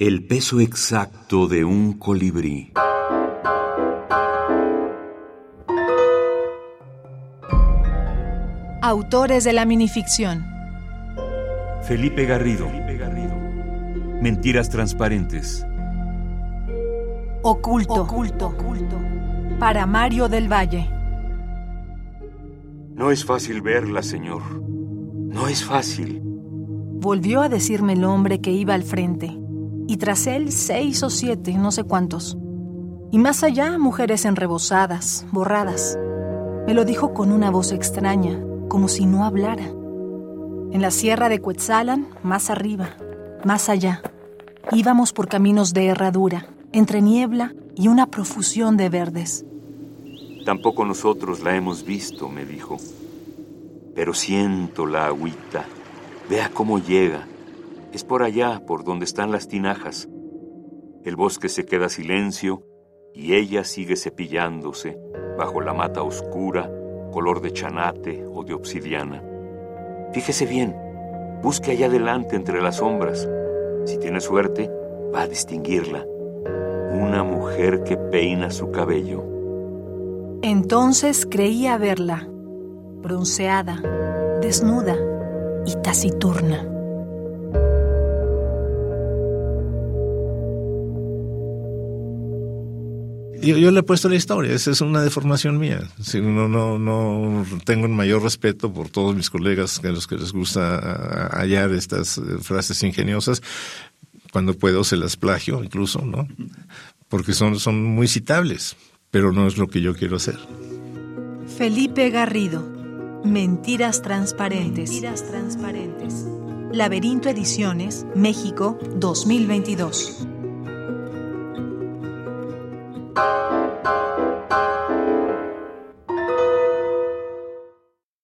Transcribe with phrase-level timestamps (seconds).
[0.00, 2.72] El peso exacto de un colibrí.
[8.80, 10.46] Autores de la minificción.
[11.82, 12.66] Felipe Garrido.
[14.22, 15.66] Mentiras transparentes.
[17.42, 18.00] Oculto.
[18.00, 18.54] Oculto.
[19.58, 20.88] Para Mario del Valle.
[22.94, 24.62] No es fácil verla, señor.
[24.64, 26.22] No es fácil.
[26.24, 29.36] Volvió a decirme el hombre que iba al frente.
[29.90, 32.38] Y tras él seis o siete, no sé cuántos.
[33.10, 35.98] Y más allá, mujeres enrebosadas, borradas.
[36.64, 39.64] Me lo dijo con una voz extraña, como si no hablara.
[39.64, 42.90] En la sierra de Cuetzalan, más arriba,
[43.44, 44.00] más allá,
[44.70, 49.44] íbamos por caminos de herradura, entre niebla y una profusión de verdes.
[50.44, 52.76] Tampoco nosotros la hemos visto, me dijo.
[53.96, 55.64] Pero siento la agüita.
[56.28, 57.26] Vea cómo llega.
[57.92, 60.08] Es por allá, por donde están las tinajas.
[61.04, 62.66] El bosque se queda silencio
[63.14, 64.98] y ella sigue cepillándose
[65.36, 66.70] bajo la mata oscura,
[67.12, 69.22] color de chanate o de obsidiana.
[70.12, 70.76] Fíjese bien,
[71.42, 73.28] busque allá adelante entre las sombras.
[73.86, 74.70] Si tiene suerte,
[75.14, 76.04] va a distinguirla.
[76.92, 79.24] Una mujer que peina su cabello.
[80.42, 82.28] Entonces creía verla,
[83.02, 83.80] bronceada,
[84.40, 84.96] desnuda
[85.66, 86.79] y taciturna.
[93.42, 95.80] Yo, le he puesto la historia, esa es una deformación mía.
[96.02, 100.16] Si no, no, no tengo un mayor respeto por todos mis colegas a los que
[100.16, 103.42] les gusta hallar estas eh, frases ingeniosas.
[104.32, 106.28] Cuando puedo se las plagio incluso, ¿no?
[107.08, 108.76] Porque son, son muy citables,
[109.10, 110.38] pero no es lo que yo quiero hacer.
[111.56, 112.62] Felipe Garrido,
[113.24, 114.90] Mentiras Transparentes.
[114.90, 116.26] Mentiras Transparentes.
[116.72, 120.26] Laberinto Ediciones, México, 2022.